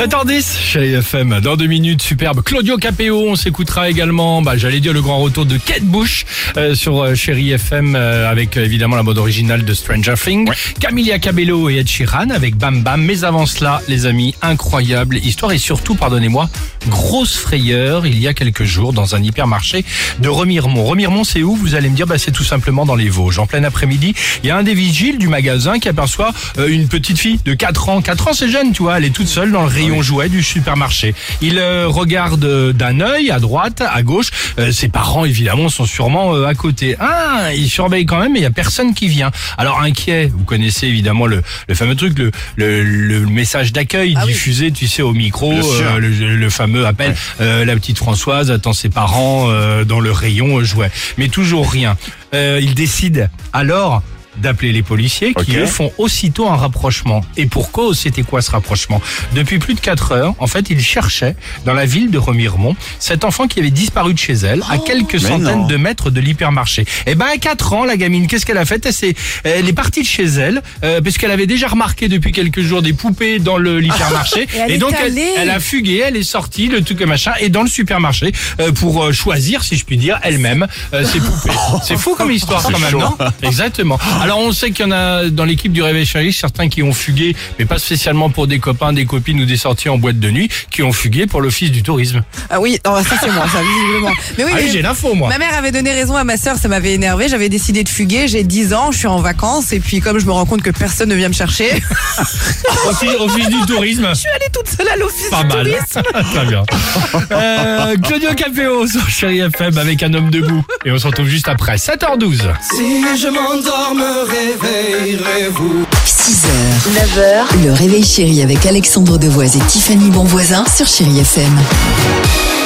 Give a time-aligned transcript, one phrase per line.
[0.00, 1.40] 7h10 chez FM.
[1.40, 3.22] Dans deux minutes, superbe Claudio Capéo.
[3.28, 6.24] On s'écoutera également, bah, j'allais dire le grand retour de Kate Bush
[6.56, 10.50] euh, sur euh, Chéri FM euh, avec euh, évidemment la mode originale de Stranger Things.
[10.80, 13.02] Camilla Cabello et Ed Sheeran avec Bam Bam.
[13.02, 16.48] Mais avant cela, les amis, incroyable histoire et surtout, pardonnez-moi,
[16.88, 19.84] grosse frayeur il y a quelques jours dans un hypermarché
[20.18, 20.82] de Remiremont.
[20.84, 21.54] Remiremont, c'est où?
[21.54, 23.38] Vous allez me dire, bah, c'est tout simplement dans les Vosges.
[23.38, 26.88] En plein après-midi, il y a un des vigiles du magasin qui aperçoit euh, une
[26.88, 28.00] petite fille de 4 ans.
[28.00, 28.96] 4 ans, c'est jeune, tu vois.
[28.96, 31.14] Elle est toute seule dans le rayon jouets du supermarché.
[31.40, 34.28] Il euh, regarde euh, d'un œil à droite, à gauche.
[34.58, 36.96] Euh, ses parents, évidemment, sont sûrement euh, à côté.
[37.00, 39.30] Ah, il surveille quand même, mais il y a personne qui vient.
[39.58, 44.70] Alors inquiet, vous connaissez évidemment le, le fameux truc, le, le, le message d'accueil diffusé,
[44.70, 47.14] tu sais, au micro, euh, le, le fameux appel.
[47.40, 50.90] Euh, la petite Françoise attend ses parents euh, dans le rayon euh, jouets.
[51.18, 51.96] Mais toujours rien.
[52.34, 54.02] Euh, il décide alors
[54.38, 57.22] d'appeler les policiers qui eux font aussitôt un rapprochement.
[57.36, 59.00] Et pour cause, c'était quoi ce rapprochement?
[59.34, 63.24] Depuis plus de 4 heures, en fait, ils cherchaient dans la ville de Remiremont cet
[63.24, 65.66] enfant qui avait disparu de chez elle à quelques mais centaines non.
[65.66, 66.84] de mètres de l'hypermarché.
[67.06, 68.84] Et ben à 4 ans, la gamine, qu'est-ce qu'elle a fait?
[68.86, 69.14] Elle, s'est-
[69.44, 72.82] elle est partie de chez elle euh, parce qu'elle avait déjà remarqué depuis quelques jours
[72.82, 76.68] des poupées dans le l'hypermarché Et elle est donc elle, a fugué, elle est sortie,
[76.68, 80.18] le truc machin, et dans le supermarché euh, pour euh, choisir, si je puis dire,
[80.22, 81.50] elle-même euh, ses poupées.
[81.82, 83.16] C'est fou comme histoire quand même, non?
[83.42, 83.98] Exactement.
[84.20, 86.92] Alors on sait qu'il y en a dans l'équipe du Réveil Chéri, certains qui ont
[86.92, 90.30] fugué, mais pas spécialement pour des copains, des copines ou des sorties en boîte de
[90.30, 92.22] nuit, qui ont fugué pour l'office du tourisme.
[92.50, 94.12] Ah oui, non, ça c'est moi, ça visiblement.
[94.38, 95.28] Mais oui, Ah oui, mais j'ai l'info moi.
[95.30, 97.28] ma mère avait donné raison à ma sœur, ça m'avait énervé.
[97.28, 98.28] J'avais décidé de fuguer.
[98.28, 100.70] J'ai 10 ans, je suis en vacances et puis comme je me rends compte que
[100.70, 101.70] personne ne vient me chercher,
[102.88, 104.06] Office, office du tourisme.
[104.10, 105.66] je suis allée toute seule à l'office Pas du mal.
[105.66, 106.02] tourisme.
[106.34, 106.64] Très bien.
[107.32, 110.64] Euh, Claudio Capéo sur Chéri FM avec un homme debout.
[110.84, 111.76] Et on se retrouve juste après.
[111.76, 112.38] 7h12.
[112.62, 115.84] Si je m'endors, me réveillerez-vous.
[116.04, 116.48] 6h,
[116.94, 122.59] 9h, le réveil chéri avec Alexandre Devoise et Tiffany Bonvoisin sur Chéri FM.